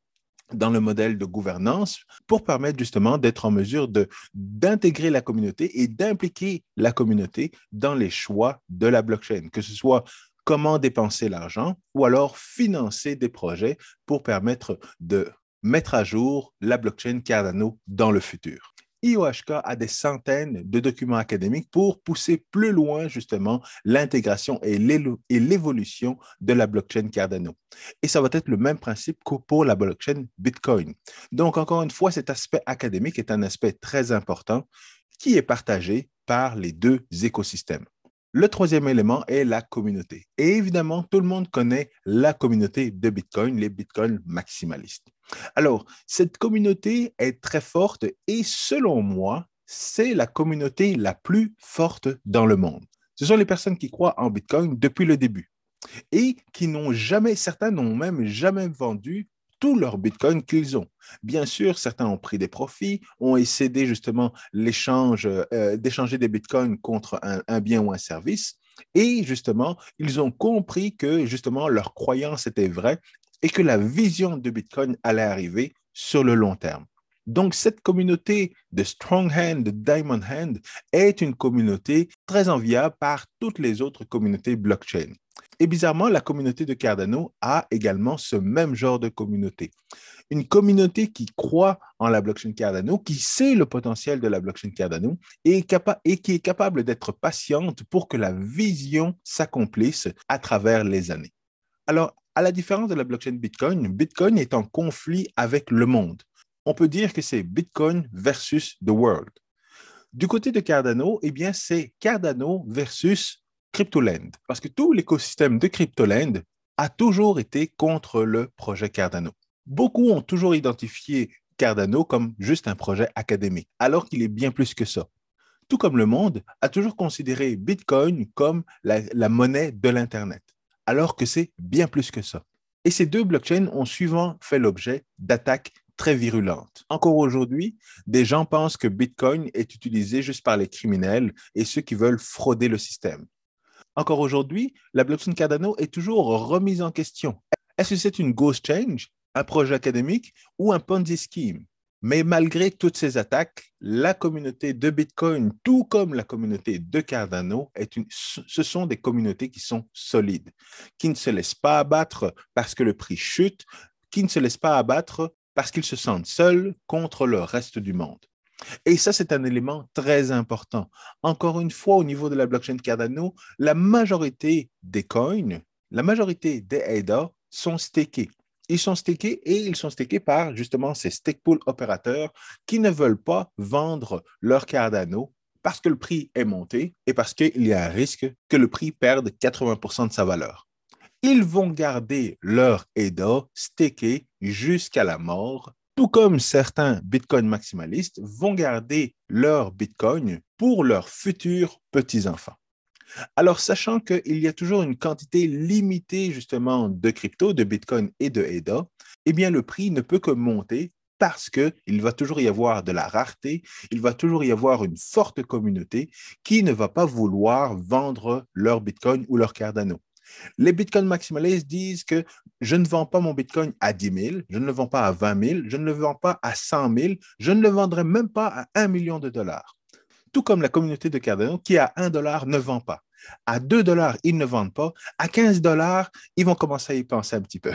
dans 0.53 0.71
le 0.71 0.79
modèle 0.79 1.19
de 1.19 1.25
gouvernance 1.25 2.03
pour 2.29 2.45
permettre 2.45 2.79
justement 2.79 3.19
d'être 3.19 3.47
en 3.47 3.51
mesure 3.51 3.89
d'intégrer 4.35 5.11
la 5.11 5.21
communauté 5.21 5.81
et 5.83 5.89
d'impliquer 5.89 6.63
la 6.77 6.93
communauté 6.93 7.51
dans 7.73 7.95
les 7.95 8.11
choix 8.11 8.63
de 8.69 8.87
la 8.87 9.03
blockchain, 9.03 9.49
que 9.51 9.63
ce 9.63 9.73
soit 9.73 10.05
comment 10.45 10.79
dépenser 10.79 11.29
l'argent 11.29 11.77
ou 11.95 12.05
alors 12.05 12.39
financer 12.39 13.17
des 13.17 13.29
projets 13.29 13.77
pour 14.05 14.23
permettre 14.23 14.79
de 15.01 15.29
mettre 15.63 15.95
à 15.95 16.05
jour 16.05 16.55
la 16.61 16.77
blockchain 16.77 17.21
Cardano 17.21 17.81
dans 17.89 18.13
le 18.13 18.21
futur. 18.21 18.76
IOHK 19.03 19.61
a 19.63 19.77
des 19.77 19.89
centaines 19.89 20.63
de 20.65 20.81
documents 20.81 21.17
académiques 21.17 21.71
pour 21.71 22.01
pousser 22.03 22.45
plus 22.51 22.73
loin 22.73 23.09
justement 23.09 23.63
l'intégration 23.85 24.61
et 24.63 24.79
l'évolution 24.79 26.19
de 26.41 26.53
la 26.53 26.67
blockchain 26.67 27.09
Cardano. 27.09 27.57
Et 28.03 28.09
ça 28.09 28.21
va 28.21 28.29
être 28.33 28.49
le 28.49 28.57
même 28.57 28.79
principe 28.79 29.23
que 29.25 29.37
pour 29.37 29.65
la 29.65 29.77
blockchain 29.77 30.25
Bitcoin. 30.39 30.95
Donc, 31.33 31.57
encore 31.57 31.83
une 31.83 31.91
fois, 31.91 32.11
cet 32.11 32.31
aspect 32.31 32.63
académique 32.67 33.19
est 33.19 33.31
un 33.31 33.43
aspect 33.43 33.73
très 33.73 34.13
important 34.13 34.67
qui 35.19 35.37
est 35.37 35.43
partagé 35.43 36.11
par 36.27 36.57
les 36.57 36.73
deux 36.73 37.07
écosystèmes. 37.23 37.87
Le 38.33 38.49
troisième 38.49 38.89
élément 38.89 39.25
est 39.27 39.45
la 39.45 39.63
communauté. 39.63 40.27
Et 40.37 40.57
évidemment, 40.57 41.03
tout 41.05 41.21
le 41.21 41.27
monde 41.27 41.49
connaît 41.51 41.91
la 42.05 42.35
communauté 42.35 42.91
de 42.91 43.11
Bitcoin, 43.11 43.59
les 43.59 43.71
Bitcoin 43.71 44.21
maximalistes. 44.27 45.09
Alors, 45.55 45.87
cette 46.07 46.37
communauté 46.37 47.15
est 47.19 47.41
très 47.41 47.61
forte 47.61 48.05
et 48.27 48.43
selon 48.43 49.03
moi, 49.03 49.47
c'est 49.65 50.15
la 50.15 50.27
communauté 50.27 50.95
la 50.95 51.15
plus 51.15 51.55
forte 51.59 52.09
dans 52.25 52.47
le 52.47 52.57
monde. 52.57 52.85
Ce 53.15 53.25
sont 53.25 53.37
les 53.37 53.47
personnes 53.47 53.79
qui 53.79 53.91
croient 53.91 54.15
en 54.19 54.31
Bitcoin 54.31 54.79
depuis 54.79 55.07
le 55.07 55.17
début 55.17 55.51
et 56.13 56.37
qui 56.53 56.69
n'ont 56.69 56.93
jamais, 56.93 57.35
certains 57.35 57.71
n'ont 57.71 57.97
même 57.97 58.25
jamais 58.25 58.69
vendu 58.69 59.29
tous 59.59 59.77
leurs 59.79 59.99
bitcoins 59.99 60.43
qu'ils 60.43 60.77
ont. 60.77 60.87
Bien 61.23 61.47
sûr, 61.47 61.79
certains 61.79 62.07
ont 62.07 62.19
pris 62.19 62.39
des 62.39 62.49
profits, 62.49 63.01
ont 63.21 63.37
essayé 63.37 63.87
justement 63.87 64.33
euh, 64.55 65.77
d'échanger 65.77 66.19
des 66.19 66.29
bitcoins 66.29 66.79
contre 66.79 67.21
un, 67.23 67.61
bien 67.61 67.81
ou 67.81 67.93
un 67.93 67.99
service. 67.99 68.59
Et 68.95 69.25
justement, 69.25 69.77
ils 69.99 70.21
ont 70.21 70.31
compris 70.31 70.97
que 70.97 71.25
justement 71.25 71.69
leur 71.69 71.95
croyance 71.95 72.47
était 72.47 72.69
vraie 72.69 72.99
et 73.43 73.49
que 73.49 73.63
la 73.63 73.79
vision 73.79 74.37
de 74.37 74.51
Bitcoin 74.51 74.97
allait 75.03 75.23
arriver 75.23 75.75
sur 75.93 76.25
le 76.25 76.35
long 76.35 76.57
terme. 76.57 76.85
Donc, 77.27 77.55
cette 77.55 77.81
communauté 77.81 78.55
de 78.73 78.85
Strong 78.85 79.33
Hand, 79.33 79.65
de 79.65 79.71
Diamond 79.71 80.21
Hand, 80.31 80.61
est 80.93 81.21
une 81.21 81.35
communauté 81.35 82.09
très 82.27 82.49
enviable 82.49 82.95
par 83.01 83.27
toutes 83.41 83.59
les 83.59 83.83
autres 83.83 84.05
communautés 84.05 84.57
blockchain. 84.57 85.13
Et 85.59 85.67
bizarrement, 85.67 86.09
la 86.09 86.21
communauté 86.21 86.67
de 86.67 86.75
Cardano 86.75 87.35
a 87.41 87.67
également 87.71 88.19
ce 88.19 88.37
même 88.37 88.75
genre 88.75 88.99
de 88.99 89.09
communauté. 89.09 89.71
Une 90.31 90.47
communauté 90.47 91.11
qui 91.11 91.27
croit 91.37 91.79
en 91.99 92.09
la 92.09 92.21
blockchain 92.21 92.53
Cardano, 92.53 92.99
qui 92.99 93.15
sait 93.15 93.55
le 93.55 93.65
potentiel 93.65 94.21
de 94.21 94.29
la 94.29 94.41
blockchain 94.41 94.71
Cardano 94.71 95.19
et, 95.45 95.65
et 96.05 96.17
qui 96.19 96.33
est 96.33 96.41
capable 96.41 96.85
d'être 96.85 97.13
patiente 97.13 97.85
pour 97.85 98.09
que 98.09 98.17
la 98.17 98.33
vision 98.33 99.15
s'accomplisse 99.25 100.09
à 100.29 100.39
travers 100.39 100.85
les 100.85 101.11
années. 101.11 101.33
Alors, 101.87 102.15
à 102.35 102.43
la 102.43 102.53
différence 102.53 102.89
de 102.89 102.95
la 102.95 103.05
blockchain 103.05 103.33
Bitcoin, 103.33 103.89
Bitcoin 103.89 104.37
est 104.37 104.53
en 104.53 104.63
conflit 104.63 105.27
avec 105.37 105.71
le 105.71 105.87
monde. 105.87 106.23
On 106.69 106.75
peut 106.75 106.89
dire 106.89 107.13
que 107.13 107.23
c'est 107.23 107.45
Bitcoin 107.45 108.09
versus 108.13 108.77
the 108.85 108.91
world. 108.91 109.31
Du 110.13 110.27
côté 110.27 110.51
de 110.51 110.59
Cardano, 110.59 111.21
eh 111.23 111.33
c'est 111.53 111.95
Cardano 112.01 112.65
versus 112.67 113.45
CryptoLand, 113.71 114.33
parce 114.49 114.59
que 114.59 114.67
tout 114.67 114.93
l'écosystème 114.93 115.61
de 115.61 115.69
CryptoLand 115.69 116.33
a 116.77 116.89
toujours 116.89 117.39
été 117.39 117.69
contre 117.69 118.25
le 118.25 118.49
projet 118.57 118.91
Cardano. 118.91 119.31
Beaucoup 119.65 120.11
ont 120.11 120.23
toujours 120.23 120.57
identifié 120.57 121.31
Cardano 121.57 122.05
comme 122.05 122.35
juste 122.41 122.67
un 122.67 122.75
projet 122.75 123.09
académique, 123.15 123.69
alors 123.79 124.09
qu'il 124.09 124.23
est 124.23 124.29
bien 124.29 124.51
plus 124.51 124.75
que 124.75 124.85
ça. 124.85 125.07
Tout 125.69 125.79
comme 125.79 125.97
le 125.97 126.07
monde 126.07 126.43
a 126.63 126.69
toujours 126.69 126.97
considéré 126.97 127.55
Bitcoin 127.55 128.27
comme 128.35 128.65
la 128.83 129.29
monnaie 129.29 129.71
de 129.71 129.89
l'Internet, 129.89 130.43
alors 130.85 131.15
que 131.15 131.27
c'est 131.27 131.53
bien 131.61 131.87
plus 131.87 132.11
que 132.11 132.23
ça. 132.23 132.43
Et 132.85 132.91
ces 132.91 133.07
deux 133.07 133.23
blockchains 133.23 133.69
ont 133.73 133.85
souvent 133.85 134.37
fait 134.41 134.59
l'objet 134.59 135.05
d'attaques 135.19 135.73
très 135.97 136.15
virulentes. 136.15 136.85
Encore 136.89 137.17
aujourd'hui, 137.17 137.77
des 138.07 138.25
gens 138.25 138.45
pensent 138.45 138.77
que 138.77 138.89
Bitcoin 138.89 139.51
est 139.55 139.75
utilisé 139.75 140.23
juste 140.23 140.45
par 140.45 140.57
les 140.57 140.69
criminels 140.69 141.33
et 141.55 141.65
ceux 141.65 141.81
qui 141.81 141.95
veulent 141.95 142.19
frauder 142.19 142.69
le 142.69 142.79
système. 142.79 143.27
Encore 143.95 144.21
aujourd'hui, 144.21 144.75
la 144.93 145.05
blockchain 145.05 145.33
Cardano 145.33 145.75
est 145.79 145.93
toujours 145.93 146.27
remise 146.49 146.83
en 146.83 146.91
question. 146.91 147.41
Est-ce 147.79 147.91
que 147.91 147.97
c'est 147.97 148.19
une 148.19 148.33
ghost 148.33 148.67
change, 148.67 149.09
un 149.35 149.45
projet 149.45 149.75
académique 149.75 150.35
ou 150.59 150.73
un 150.73 150.81
Ponzi 150.81 151.17
scheme? 151.17 151.65
Mais 152.03 152.23
malgré 152.23 152.71
toutes 152.71 152.97
ces 152.97 153.17
attaques, 153.17 153.73
la 153.81 154.13
communauté 154.13 154.75
de 154.75 154.91
Bitcoin, 154.91 155.53
tout 155.65 155.85
comme 155.85 156.13
la 156.13 156.25
communauté 156.25 156.79
de 156.79 157.01
Cardano, 157.01 157.73
ce 158.11 158.63
sont 158.63 158.87
des 158.87 158.99
communautés 158.99 159.51
qui 159.51 159.61
sont 159.61 159.89
solides, 159.93 160.51
qui 160.99 161.09
ne 161.09 161.15
se 161.15 161.31
laissent 161.31 161.55
pas 161.55 161.79
abattre 161.79 162.35
parce 162.55 162.75
que 162.75 162.83
le 162.83 162.95
prix 162.95 163.17
chute, 163.17 163.65
qui 164.11 164.23
ne 164.23 164.29
se 164.29 164.39
laissent 164.39 164.59
pas 164.59 164.77
abattre 164.77 165.35
parce 165.57 165.73
qu'ils 165.73 165.85
se 165.85 165.97
sentent 165.97 166.27
seuls 166.27 166.75
contre 166.87 167.27
le 167.27 167.41
reste 167.41 167.81
du 167.81 167.95
monde. 167.95 168.25
Et 168.85 168.97
ça, 168.97 169.13
c'est 169.13 169.33
un 169.33 169.43
élément 169.43 169.89
très 169.95 170.31
important. 170.31 170.91
Encore 171.23 171.61
une 171.61 171.71
fois, 171.71 171.97
au 171.97 172.05
niveau 172.05 172.29
de 172.29 172.37
la 172.37 172.47
blockchain 172.47 172.77
Cardano, 172.77 173.35
la 173.59 173.75
majorité 173.75 174.71
des 174.83 175.03
coins, 175.03 175.61
la 175.91 176.03
majorité 176.03 176.61
des 176.61 176.83
ADA 176.83 177.31
sont 177.51 177.79
stakés. 177.79 178.31
Ils 178.69 178.79
sont 178.79 178.95
stakés 178.95 179.41
et 179.45 179.57
ils 179.67 179.77
sont 179.77 179.91
stakés 179.91 180.21
par 180.21 180.55
justement 180.55 180.95
ces 180.95 181.11
stake 181.11 181.41
pool 181.43 181.59
opérateurs 181.67 182.33
qui 182.67 182.79
ne 182.79 182.91
veulent 182.91 183.21
pas 183.21 183.51
vendre 183.57 184.23
leur 184.41 184.67
Cardano 184.67 185.33
parce 185.63 185.81
que 185.81 185.89
le 185.89 185.97
prix 185.99 186.31
est 186.35 186.45
monté 186.45 186.95
et 187.07 187.15
parce 187.15 187.33
qu'il 187.33 187.67
y 187.67 187.73
a 187.73 187.87
un 187.87 187.89
risque 187.89 188.31
que 188.49 188.57
le 188.57 188.69
prix 188.69 188.93
perde 188.93 189.31
80% 189.31 190.09
de 190.09 190.13
sa 190.13 190.25
valeur. 190.25 190.66
Ils 191.23 191.43
vont 191.43 191.71
garder 191.71 192.39
leur 192.43 192.87
ADA 192.97 193.47
staké 193.55 194.27
jusqu'à 194.41 195.05
la 195.05 195.19
mort 195.19 195.75
tout 195.97 196.09
comme 196.09 196.41
certains 196.41 197.01
Bitcoin 197.05 197.47
maximalistes 197.49 198.21
vont 198.23 198.53
garder 198.53 199.17
leur 199.31 199.73
Bitcoin 199.73 200.41
pour 200.59 200.85
leurs 200.85 201.09
futurs 201.09 201.81
petits-enfants. 201.91 202.57
Alors, 203.35 203.61
sachant 203.61 203.99
qu'il 204.01 204.39
y 204.39 204.47
a 204.47 204.53
toujours 204.53 204.83
une 204.83 204.97
quantité 204.97 205.47
limitée 205.47 206.33
justement 206.33 206.91
de 206.91 207.11
crypto, 207.11 207.55
de 207.55 207.65
Bitcoin 207.65 208.11
et 208.21 208.29
de 208.29 208.43
EDA, 208.43 208.87
eh 209.25 209.33
bien, 209.33 209.51
le 209.51 209.63
prix 209.63 209.91
ne 209.91 210.03
peut 210.03 210.19
que 210.19 210.33
monter 210.33 210.93
parce 211.19 211.49
qu'il 211.49 212.03
va 212.03 212.13
toujours 212.13 212.41
y 212.41 212.49
avoir 212.49 212.83
de 212.83 212.93
la 212.93 213.09
rareté, 213.09 213.63
il 213.91 214.03
va 214.03 214.13
toujours 214.13 214.45
y 214.45 214.53
avoir 214.53 214.85
une 214.85 214.99
forte 214.99 215.43
communauté 215.45 216.11
qui 216.45 216.63
ne 216.63 216.73
va 216.73 216.91
pas 216.91 217.07
vouloir 217.07 217.75
vendre 217.75 218.47
leur 218.53 218.83
Bitcoin 218.83 219.25
ou 219.29 219.39
leur 219.39 219.55
Cardano. 219.55 219.99
Les 220.59 220.73
Bitcoin 220.73 221.07
maximalistes 221.07 221.67
disent 221.67 222.05
que 222.05 222.25
je 222.61 222.77
ne 222.77 222.87
vends 222.87 223.07
pas 223.07 223.21
mon 223.21 223.35
Bitcoin 223.35 223.73
à 223.81 223.93
10 223.93 224.13
000, 224.13 224.37
je 224.49 224.59
ne 224.59 224.67
le 224.67 224.73
vends 224.73 224.87
pas 224.87 225.07
à 225.07 225.13
20 225.13 225.45
000, 225.45 225.61
je 225.67 225.77
ne 225.77 225.85
le 225.85 225.93
vends 225.93 226.15
pas 226.15 226.39
à 226.43 226.55
100 226.55 226.97
000, 226.97 227.15
je 227.39 227.53
ne 227.53 227.61
le 227.61 227.69
vendrai 227.69 228.05
même 228.05 228.29
pas 228.29 228.47
à 228.47 228.67
1 228.75 228.89
million 228.89 229.19
de 229.19 229.29
dollars. 229.29 229.77
Tout 230.33 230.43
comme 230.43 230.63
la 230.63 230.69
communauté 230.69 231.11
de 231.11 231.19
Cardano 231.19 231.59
qui 231.59 231.79
à 231.79 231.93
1 231.97 232.11
dollar 232.11 232.47
ne 232.47 232.59
vend 232.59 232.81
pas. 232.81 233.03
À 233.47 233.61
2 233.61 233.83
dollars, 233.83 234.17
ils 234.23 234.37
ne 234.37 234.45
vendent 234.45 234.75
pas. 234.75 234.93
À 235.19 235.29
15 235.29 235.61
dollars, 235.61 236.11
ils 236.37 236.45
vont 236.45 236.55
commencer 236.55 236.93
à 236.93 236.97
y 236.97 237.05
penser 237.05 237.37
un 237.37 237.41
petit 237.41 237.61
peu. 237.61 237.73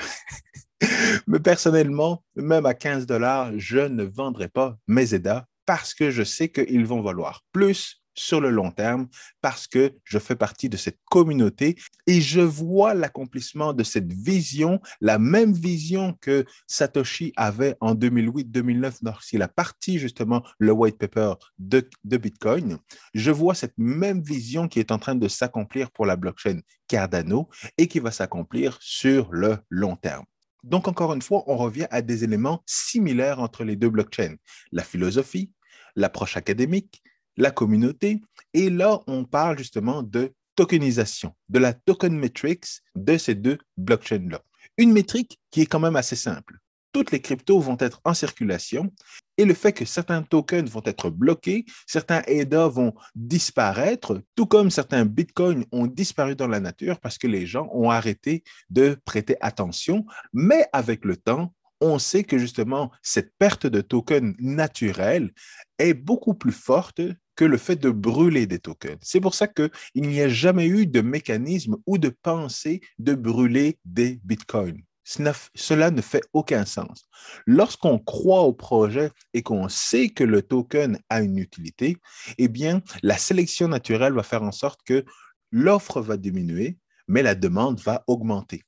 Mais 1.28 1.40
personnellement, 1.40 2.24
même 2.36 2.66
à 2.66 2.74
15 2.74 3.06
dollars, 3.06 3.52
je 3.58 3.80
ne 3.80 4.04
vendrai 4.04 4.48
pas 4.48 4.78
mes 4.88 5.14
EDA 5.14 5.46
parce 5.66 5.94
que 5.94 6.12
je 6.12 6.24
sais 6.24 6.50
qu'ils 6.50 6.86
vont 6.86 7.02
valoir 7.02 7.44
plus 7.52 8.01
sur 8.16 8.42
le 8.42 8.50
long 8.50 8.72
terme 8.72 9.08
parce 9.42 9.68
que 9.68 9.94
je 10.04 10.20
fais 10.20 10.36
partie 10.36 10.70
de 10.70 10.78
cette 10.78 11.00
communauté 11.10 11.76
et 12.08 12.22
je 12.22 12.42
vois 12.42 12.94
l'accomplissement 12.94 13.74
de 13.74 13.84
cette 13.84 14.12
vision, 14.12 14.82
la 15.00 15.20
même 15.20 15.54
vision 15.54 16.18
que 16.22 16.46
Satoshi 16.68 17.34
avait 17.36 17.76
en 17.80 17.96
2008-2009 17.96 18.98
lorsqu'il 19.04 19.42
a 19.42 19.48
parti 19.48 20.00
justement 20.00 20.44
le 20.60 20.72
white 20.72 20.98
paper 20.98 21.34
de, 21.60 21.88
Bitcoin. 22.04 22.78
Je 23.14 23.32
vois 23.32 23.56
cette 23.56 23.78
même 23.78 24.22
vision 24.22 24.68
qui 24.68 24.80
est 24.80 24.92
en 24.92 25.00
train 25.00 25.16
de 25.16 25.28
s'accomplir 25.28 25.92
pour 25.92 26.06
la 26.06 26.16
blockchain 26.16 26.60
Cardano 26.88 27.50
et 27.78 27.88
qui 27.88 28.00
va 28.00 28.12
s'accomplir 28.12 28.78
sur 28.82 29.32
le 29.32 29.58
long 29.70 29.96
terme. 29.96 30.26
Donc, 30.64 30.88
encore 30.88 31.14
une 31.14 31.22
fois, 31.22 31.44
on 31.48 31.58
revient 31.58 31.88
à 31.90 32.02
des 32.04 32.24
éléments 32.24 32.62
similaires 32.68 33.40
entre 33.40 33.64
les 33.64 33.76
deux 33.76 33.90
blockchains, 33.90 34.36
la 34.72 34.84
philosophie, 34.84 35.52
l'approche 35.96 36.38
académique, 36.38 37.02
la 37.38 37.52
communauté. 37.52 38.22
Et 38.54 38.70
là, 38.70 39.00
on 39.08 39.24
parle 39.24 39.58
justement 39.58 40.04
de 40.04 40.34
tokenisation, 40.56 41.34
de 41.50 41.60
la 41.60 41.74
token 41.74 42.16
metrics 42.16 42.82
de 42.96 43.18
ces 43.18 43.36
deux 43.36 43.58
blockchains-là. 43.78 44.42
Une 44.78 44.92
métrique 44.92 45.40
qui 45.50 45.62
est 45.62 45.66
quand 45.66 45.80
même 45.80 45.96
assez 45.96 46.16
simple. 46.16 46.58
Toutes 46.92 47.12
les 47.12 47.22
cryptos 47.22 47.60
vont 47.60 47.78
être 47.80 48.02
en 48.04 48.14
circulation 48.14 48.92
et 49.38 49.46
le 49.46 49.54
fait 49.54 49.72
que 49.72 49.86
certains 49.86 50.24
tokens 50.24 50.70
vont 50.70 50.84
être 50.86 51.10
bloqués, 51.10 51.66
certains 51.88 52.22
ADA 52.28 52.68
vont 52.68 52.94
disparaître, 53.16 54.22
tout 54.36 54.46
comme 54.46 54.70
certains 54.70 55.06
bitcoins 55.06 55.66
ont 55.72 55.88
disparu 55.88 56.36
dans 56.36 56.50
la 56.50 56.60
nature 56.60 57.00
parce 57.00 57.18
que 57.18 57.28
les 57.28 57.46
gens 57.46 57.70
ont 57.72 57.90
arrêté 57.90 58.44
de 58.70 58.98
prêter 59.06 59.38
attention. 59.40 60.06
Mais 60.34 60.68
avec 60.74 61.06
le 61.06 61.16
temps, 61.16 61.54
on 61.82 62.00
sait 62.00 62.24
que 62.24 62.38
justement, 62.38 62.92
cette 63.02 63.34
perte 63.38 63.66
de 63.66 63.82
tokens 63.82 64.36
naturels 64.40 65.32
est 65.80 65.96
beaucoup 65.96 66.36
plus 66.36 66.52
forte 66.52 67.02
que 67.36 67.46
le 67.46 67.58
fait 67.58 67.76
de 67.76 67.90
brûler 67.90 68.46
des 68.46 68.60
tokens. 68.60 69.00
C'est 69.02 69.20
pour 69.20 69.34
ça 69.34 69.48
qu'il 69.48 69.72
n'y 69.96 70.22
a 70.22 70.30
jamais 70.30 70.68
eu 70.68 70.86
de 70.86 71.02
mécanisme 71.02 71.78
ou 71.88 71.98
de 71.98 72.10
pensée 72.10 72.82
de 73.00 73.16
brûler 73.16 73.80
des 73.84 74.20
bitcoins. 74.24 74.84
cela 75.04 75.90
ne 75.90 76.02
fait 76.02 76.22
aucun 76.34 76.66
sens. 76.66 77.08
Lorsqu'on 77.48 77.98
croit 77.98 78.44
au 78.44 78.54
projet 78.54 79.10
et 79.34 79.42
qu'on 79.42 79.68
sait 79.70 80.10
que 80.10 80.24
le 80.24 80.44
token 80.44 81.00
a 81.10 81.22
une 81.22 81.38
utilité, 81.38 81.98
eh 82.38 82.48
bien, 82.48 82.84
la 83.02 83.18
sélection 83.18 83.68
naturelle 83.68 84.14
va 84.14 84.24
faire 84.24 84.44
en 84.44 84.52
sorte 84.52 84.82
que 84.86 85.04
l'offre 85.52 86.00
va 86.00 86.18
diminuer, 86.18 86.78
mais 87.08 87.24
la 87.24 87.34
demande 87.34 87.82
va 87.82 88.04
augmenter. 88.08 88.64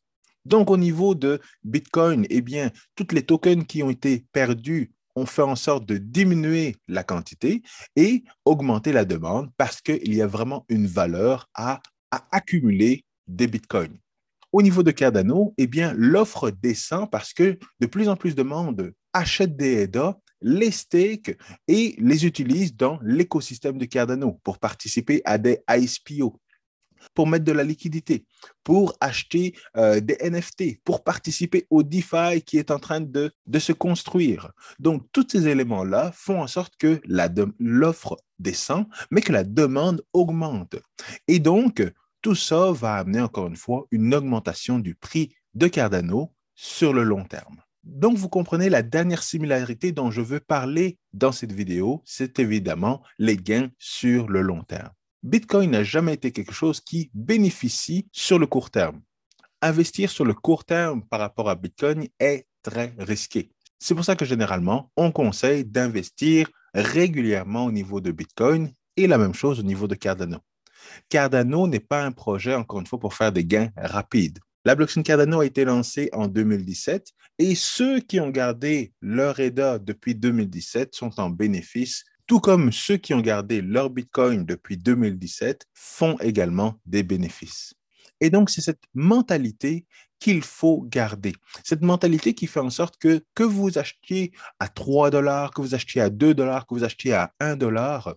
Donc, 0.45 0.69
au 0.69 0.77
niveau 0.77 1.15
de 1.15 1.39
Bitcoin, 1.63 2.25
eh 2.29 2.41
bien, 2.41 2.71
toutes 2.95 3.13
les 3.13 3.23
tokens 3.23 3.65
qui 3.65 3.83
ont 3.83 3.89
été 3.89 4.25
perdus 4.31 4.91
ont 5.15 5.25
fait 5.25 5.41
en 5.41 5.55
sorte 5.55 5.85
de 5.85 5.97
diminuer 5.97 6.75
la 6.87 7.03
quantité 7.03 7.61
et 7.95 8.23
augmenter 8.45 8.91
la 8.91 9.05
demande 9.05 9.49
parce 9.57 9.81
qu'il 9.81 10.13
y 10.13 10.21
a 10.21 10.27
vraiment 10.27 10.65
une 10.69 10.87
valeur 10.87 11.49
à, 11.53 11.81
accumuler 12.31 13.05
des 13.27 13.47
Bitcoins. 13.47 13.97
Au 14.51 14.61
niveau 14.61 14.83
de 14.83 14.91
Cardano, 14.91 15.55
eh 15.57 15.65
bien, 15.65 15.95
l'offre 15.97 16.51
descend 16.51 17.09
parce 17.09 17.33
que 17.33 17.57
de 17.79 17.87
plus 17.87 18.07
en 18.07 18.15
plus 18.15 18.35
de 18.35 18.43
monde 18.43 18.93
achète 19.13 19.57
des 19.57 19.83
EDA, 19.83 20.19
les 20.41 20.69
stake 20.69 21.35
et 21.67 21.95
les 21.97 22.25
utilise 22.27 22.75
dans 22.75 22.99
l'écosystème 23.01 23.79
de 23.79 23.85
Cardano 23.85 24.39
pour 24.43 24.59
participer 24.59 25.23
à 25.25 25.39
des 25.39 25.63
ISPO, 25.67 26.39
pour 27.13 27.27
mettre 27.27 27.45
de 27.45 27.51
la 27.51 27.63
liquidité, 27.63 28.25
pour 28.63 28.95
acheter 28.99 29.55
euh, 29.77 29.99
des 29.99 30.17
NFT, 30.21 30.81
pour 30.83 31.03
participer 31.03 31.67
au 31.69 31.83
DeFi 31.83 32.41
qui 32.45 32.57
est 32.57 32.71
en 32.71 32.79
train 32.79 33.01
de, 33.01 33.31
de 33.45 33.59
se 33.59 33.73
construire. 33.73 34.51
Donc, 34.79 35.03
tous 35.11 35.27
ces 35.29 35.47
éléments-là 35.47 36.11
font 36.13 36.41
en 36.41 36.47
sorte 36.47 36.75
que 36.77 37.01
l'offre 37.59 38.17
descend, 38.39 38.85
mais 39.11 39.21
que 39.21 39.31
la 39.31 39.43
demande 39.43 40.03
augmente. 40.13 40.75
Et 41.27 41.39
donc, 41.39 41.83
tout 42.21 42.35
ça 42.35 42.71
va 42.71 42.95
amener 42.95 43.21
encore 43.21 43.47
une 43.47 43.57
fois 43.57 43.85
une 43.91 44.13
augmentation 44.13 44.79
du 44.79 44.95
prix 44.95 45.35
de 45.53 45.67
Cardano 45.67 46.33
sur 46.55 46.93
le 46.93 47.03
long 47.03 47.25
terme. 47.25 47.61
Donc, 47.83 48.17
vous 48.17 48.29
comprenez 48.29 48.69
la 48.69 48.81
dernière 48.81 49.23
similarité 49.23 49.91
dont 49.91 50.09
je 50.09 50.21
veux 50.21 50.39
parler 50.39 50.97
dans 51.11 51.33
cette 51.33 51.51
vidéo, 51.51 52.01
c'est 52.05 52.39
évidemment 52.39 53.03
les 53.19 53.35
gains 53.35 53.69
sur 53.77 54.29
le 54.29 54.41
long 54.41 54.63
terme. 54.63 54.91
Bitcoin 55.23 55.71
n'a 55.71 55.85
jamais 55.85 56.15
été 56.15 56.33
quelque 56.33 56.51
chose 56.51 56.81
qui 56.81 57.09
bénéficie 57.13 58.09
sur 58.11 58.39
le 58.39 58.45
court 58.45 58.69
terme. 58.69 59.01
Investir 59.61 60.11
sur 60.11 60.25
le 60.25 60.33
court 60.33 60.65
terme 60.65 61.01
par 61.07 61.21
rapport 61.21 61.49
à 61.49 61.55
Bitcoin 61.55 62.09
est 62.19 62.45
très 62.61 62.93
risqué. 62.99 63.49
C'est 63.79 63.95
pour 63.95 64.03
ça 64.03 64.17
que 64.17 64.25
généralement, 64.25 64.91
on 64.97 65.13
conseille 65.13 65.63
d'investir 65.63 66.49
régulièrement 66.73 67.65
au 67.65 67.71
niveau 67.71 68.01
de 68.01 68.11
Bitcoin 68.11 68.73
et 68.97 69.07
la 69.07 69.17
même 69.17 69.33
chose 69.33 69.61
au 69.61 69.63
niveau 69.63 69.87
de 69.87 69.95
Cardano. 69.95 70.39
Cardano 71.07 71.67
n'est 71.67 71.79
pas 71.79 72.03
un 72.03 72.11
projet, 72.11 72.53
encore 72.53 72.81
une 72.81 72.87
fois, 72.87 72.99
pour 72.99 73.13
faire 73.13 73.31
des 73.31 73.45
gains 73.45 73.69
rapides. 73.77 74.39
La 74.65 74.75
blockchain 74.75 75.03
Cardano 75.03 75.39
a 75.39 75.45
été 75.45 75.63
lancée 75.63 76.09
en 76.11 76.27
2017 76.27 77.07
et 77.39 77.55
ceux 77.55 78.01
qui 78.01 78.19
ont 78.19 78.29
gardé 78.29 78.93
leur 79.01 79.39
EDA 79.39 79.79
depuis 79.79 80.15
2017 80.15 80.93
sont 80.93 81.17
en 81.19 81.29
bénéfice, 81.29 82.03
tout 82.27 82.39
comme 82.39 82.71
ceux 82.71 82.97
qui 82.97 83.13
ont 83.13 83.21
gardé 83.21 83.61
leur 83.61 83.89
Bitcoin 83.89 84.45
depuis 84.45 84.77
2017 84.77 85.67
font 85.73 86.17
également 86.19 86.79
des 86.85 87.03
bénéfices. 87.03 87.73
Et 88.23 88.29
donc, 88.29 88.49
c'est 88.49 88.61
cette 88.61 88.83
mentalité 88.93 89.85
qu'il 90.17 90.43
faut 90.43 90.85
garder. 90.87 91.33
Cette 91.65 91.81
mentalité 91.81 92.33
qui 92.33 92.47
fait 92.47 92.61
en 92.61 92.69
sorte 92.69 92.95
que 92.95 93.21
que 93.35 93.43
vous 93.43 93.77
achetiez 93.77 94.31
à 94.61 94.69
3 94.69 95.09
dollars, 95.09 95.51
que 95.51 95.59
vous 95.59 95.75
achetiez 95.75 95.99
à 95.99 96.09
2 96.09 96.33
dollars, 96.33 96.65
que 96.65 96.73
vous 96.73 96.85
achetiez 96.85 97.11
à 97.11 97.33
1 97.41 97.57
dollar, 97.57 98.15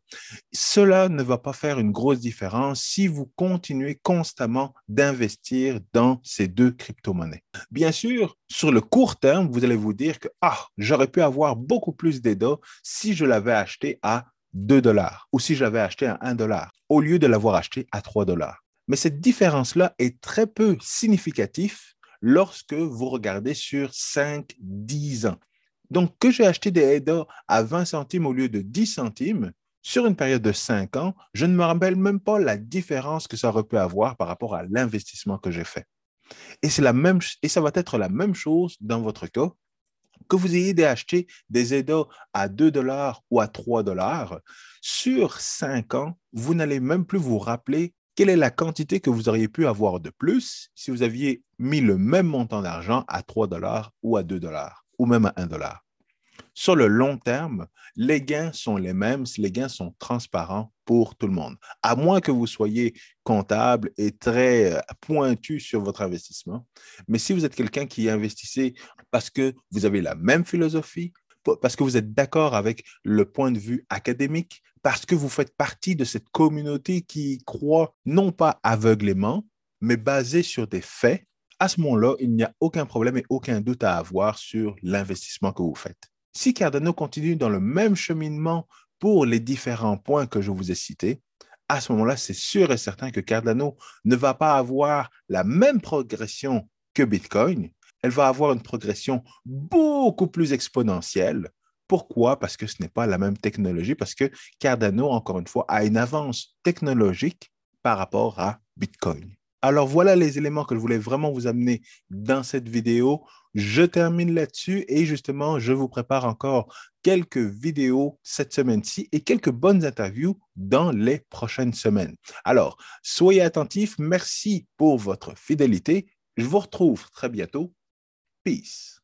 cela 0.53 1.09
ne 1.09 1.25
va 1.25 1.39
pas 1.39 1.53
faire 1.53 1.81
une 1.81 1.91
grosse 1.91 2.21
différence 2.21 2.81
si 2.81 3.09
vous 3.09 3.27
continuez 3.35 3.99
constamment 4.01 4.73
d'investir 4.87 5.81
dans 5.93 6.21
ces 6.23 6.47
deux 6.47 6.71
crypto-monnaies. 6.71 7.43
Bien 7.73 7.91
sûr, 7.91 8.37
sur 8.49 8.71
le 8.71 8.81
court 8.81 9.17
terme, 9.17 9.49
vous 9.51 9.65
allez 9.65 9.75
vous 9.75 9.93
dire 9.93 10.21
que 10.21 10.29
ah, 10.41 10.69
j'aurais 10.79 11.09
pu 11.09 11.21
avoir 11.21 11.57
beaucoup 11.57 11.93
plus 11.93 12.23
d'EDA 12.23 12.55
si 12.85 13.15
je 13.15 13.25
l'avais 13.25 13.55
acheté 13.55 13.99
à 14.03 14.27
2 14.53 14.81
dollars 14.81 15.27
ou 15.33 15.41
si 15.41 15.57
j'avais 15.57 15.81
acheté 15.81 16.07
à 16.07 16.19
1 16.21 16.37
dollar 16.37 16.71
au 16.89 17.01
lieu 17.01 17.19
de 17.19 17.27
l'avoir 17.27 17.57
acheté 17.57 17.89
à 17.91 18.01
3 18.01 18.25
dollars. 18.25 18.66
Mais 18.89 18.97
cette 18.97 19.21
différence-là 19.21 19.95
est 19.99 20.21
très 20.21 20.47
peu 20.47 20.77
significative 20.81 21.79
lorsque 22.21 22.75
vous 22.75 23.09
regardez 23.09 23.55
sur 23.55 23.93
5, 23.93 24.55
10 24.59 25.27
ans. 25.27 25.37
Donc, 25.91 26.19
que 26.19 26.31
j'ai 26.31 26.47
acheté 26.47 26.71
des 26.71 26.97
EDA 26.97 27.27
à 27.49 27.63
20 27.63 27.85
centimes 27.85 28.27
au 28.27 28.33
lieu 28.33 28.49
de 28.49 28.61
10 28.61 28.87
centimes, 28.87 29.53
sur 29.83 30.07
une 30.07 30.17
période 30.17 30.43
de 30.43 30.51
5 30.51 30.97
ans, 30.97 31.15
je 31.33 31.47
ne 31.47 31.55
me 31.55 31.63
rappelle 31.63 31.95
même 31.95 32.19
pas 32.19 32.41
la 32.41 32.57
différence 32.57 33.29
que 33.29 33.37
ça 33.37 33.51
aurait 33.51 33.63
pu 33.63 33.77
avoir 33.77 34.17
par 34.17 34.27
rapport 34.27 34.57
à 34.57 34.65
l'investissement 34.65 35.39
que 35.39 35.53
j'ai 35.53 35.63
fait. 35.63 35.87
Et, 36.63 36.69
la 36.81 36.93
ça 37.49 37.61
va 37.61 37.71
être 37.73 37.99
la 37.99 38.09
même 38.09 38.35
chose 38.35 38.77
dans 38.81 39.01
votre 39.01 39.29
cas. 39.29 39.53
Que 40.29 40.35
vous 40.35 40.57
ayez 40.57 40.85
acheté 40.85 41.29
des 41.51 41.73
EDA 41.73 42.03
à 42.33 42.49
2 42.49 42.73
dollars 42.73 43.23
ou 43.31 43.39
à 43.39 43.47
3 43.47 43.85
dollars, 43.85 44.41
sur 44.81 45.41
5 45.41 45.95
ans, 45.95 46.19
vous 46.33 46.55
n'allez 46.55 46.81
même 46.81 47.05
plus 47.05 47.19
vous 47.19 47.39
rappeler 47.39 47.95
quelle 48.17 48.31
est 48.31 48.37
la 48.37 48.51
quantité 48.51 48.99
que 48.99 49.11
vous 49.11 49.29
auriez 49.29 49.47
pu 49.47 49.67
avoir 49.67 50.01
de 50.01 50.11
plus 50.11 50.71
si 50.75 50.91
vous 50.91 51.03
aviez 51.03 51.43
mis 51.59 51.83
le 51.83 51.99
même 51.99 52.27
montant 52.27 52.63
d'argent 52.63 53.05
à 53.09 53.23
3 53.23 53.47
dollars 53.47 53.93
ou 54.03 54.17
à 54.17 54.23
2 54.23 54.41
dollars 54.41 54.87
ou 54.99 55.05
même 55.05 55.27
à 55.27 55.35
1 55.37 55.47
dollar? 55.47 55.85
Sur 56.55 56.75
le 56.75 56.87
long 56.87 57.19
terme, 57.19 57.67
les 57.95 58.23
gains 58.23 58.53
sont 58.53 58.79
les 58.79 58.95
mêmes, 58.95 59.25
les 59.37 59.53
gains 59.53 59.69
sont 59.69 59.95
transparents 59.99 60.73
pour 60.87 61.15
tout 61.15 61.27
le 61.27 61.35
monde. 61.35 61.57
À 61.83 61.95
moins 61.95 62.21
que 62.23 62.31
vous 62.31 62.47
soyez 62.47 62.95
comptable 63.23 63.91
et 63.99 64.13
très 64.13 64.73
euh, 64.73 64.81
pointu 65.03 65.61
sur 65.61 65.83
votre 65.83 66.01
investissement. 66.01 66.67
Mais 67.09 67.19
si 67.19 67.35
vous 67.35 67.45
êtes 67.45 67.55
quelqu'un 67.55 67.87
qui 67.87 68.09
investissait 68.09 68.73
parce 69.11 69.29
que 69.29 69.55
vous 69.71 69.85
avez 69.85 70.01
la 70.01 70.15
même 70.15 70.47
philosophie, 70.47 71.13
parce 71.61 71.77
que 71.77 71.85
vous 71.85 71.97
êtes 71.97 72.15
d'accord 72.15 72.55
avec 72.55 72.85
le 73.05 73.25
point 73.31 73.53
de 73.53 73.59
vue 73.59 73.85
académique, 73.91 74.63
parce 74.87 75.05
que 75.05 75.17
vous 75.17 75.29
faites 75.29 75.57
partie 75.57 75.97
de 75.97 76.05
cette 76.05 76.29
communauté 76.29 77.01
qui 77.01 77.43
croit 77.45 77.97
non 78.05 78.31
pas 78.31 78.61
aveuglément, 78.63 79.45
mais 79.81 79.97
basée 79.97 80.45
sur 80.45 80.69
des 80.69 80.81
faits, 80.81 81.27
à 81.59 81.67
ce 81.67 81.81
moment-là, 81.81 82.15
il 82.21 82.33
n'y 82.33 82.45
a 82.45 82.53
aucun 82.61 82.87
problème 82.87 83.17
et 83.17 83.25
aucun 83.29 83.61
doute 83.61 83.83
à 83.83 83.97
avoir 83.97 84.39
sur 84.39 84.77
l'investissement 84.85 85.51
que 85.51 85.63
vous 85.63 85.75
faites. 85.75 86.09
Si 86.37 86.55
Cardano 86.55 86.93
continue 86.93 87.35
dans 87.35 87.49
le 87.49 87.59
même 87.59 87.97
cheminement 87.97 88.69
pour 89.01 89.27
les 89.27 89.41
différents 89.41 89.99
points 89.99 90.29
que 90.29 90.41
je 90.41 90.53
vous 90.53 90.71
ai 90.71 90.77
cités, 90.77 91.21
à 91.69 91.81
ce 91.81 91.91
moment-là, 91.91 92.17
c'est 92.17 92.33
sûr 92.33 92.71
et 92.71 92.77
certain 92.77 93.11
que 93.11 93.19
Cardano 93.19 93.77
ne 94.05 94.15
va 94.15 94.35
pas 94.35 94.55
avoir 94.55 95.11
la 95.29 95.43
même 95.43 95.81
progression 95.81 96.69
que 96.95 97.03
Bitcoin, 97.03 97.71
elle 98.05 98.13
va 98.13 98.29
avoir 98.29 98.53
une 98.53 98.63
progression 98.63 99.25
beaucoup 99.45 100.29
plus 100.29 100.53
exponentielle. 100.53 101.51
Pourquoi? 101.89 102.39
Parce 102.39 102.57
que 102.57 102.67
ce 102.67 102.77
n'est 102.81 102.89
pas 102.89 103.07
la 103.07 103.19
même 103.19 103.37
technologie, 103.37 103.95
parce 103.95 104.15
que 104.15 104.31
Cardano, 104.59 105.09
encore 105.09 105.39
une 105.39 105.47
fois, 105.47 105.65
a 105.69 105.85
une 105.85 105.97
avance 105.97 106.57
technologique 106.63 107.53
par 107.83 107.99
rapport 107.99 108.41
à 108.41 108.59
Bitcoin. 108.77 109.37
Alors 109.63 109.87
voilà 109.87 110.15
les 110.15 110.39
éléments 110.39 110.65
que 110.65 110.75
je 110.75 110.81
voulais 110.81 110.99
vraiment 110.99 111.33
vous 111.33 111.47
amener 111.47 111.83
dans 112.11 112.43
cette 112.43 112.69
vidéo. 112.69 113.25
Je 113.55 113.83
termine 113.83 114.35
là-dessus 114.35 114.85
et 114.87 115.07
justement, 115.07 115.59
je 115.59 115.73
vous 115.73 115.89
prépare 115.89 116.25
encore 116.27 116.73
quelques 117.03 117.39
vidéos 117.39 118.19
cette 118.23 118.53
semaine-ci 118.53 119.09
et 119.13 119.23
quelques 119.23 119.51
bonnes 119.51 119.85
interviews 119.85 120.39
dans 120.57 120.93
les 120.93 121.21
prochaines 121.31 121.73
semaines. 121.73 122.17
Alors, 122.45 122.77
soyez 123.03 123.41
attentifs. 123.41 123.99
Merci 123.99 124.67
pour 124.77 124.99
votre 124.99 125.37
fidélité. 125.37 126.07
Je 126.37 126.45
vous 126.45 126.59
retrouve 126.59 127.11
très 127.11 127.29
bientôt 127.29 127.73
Peace. 128.45 128.96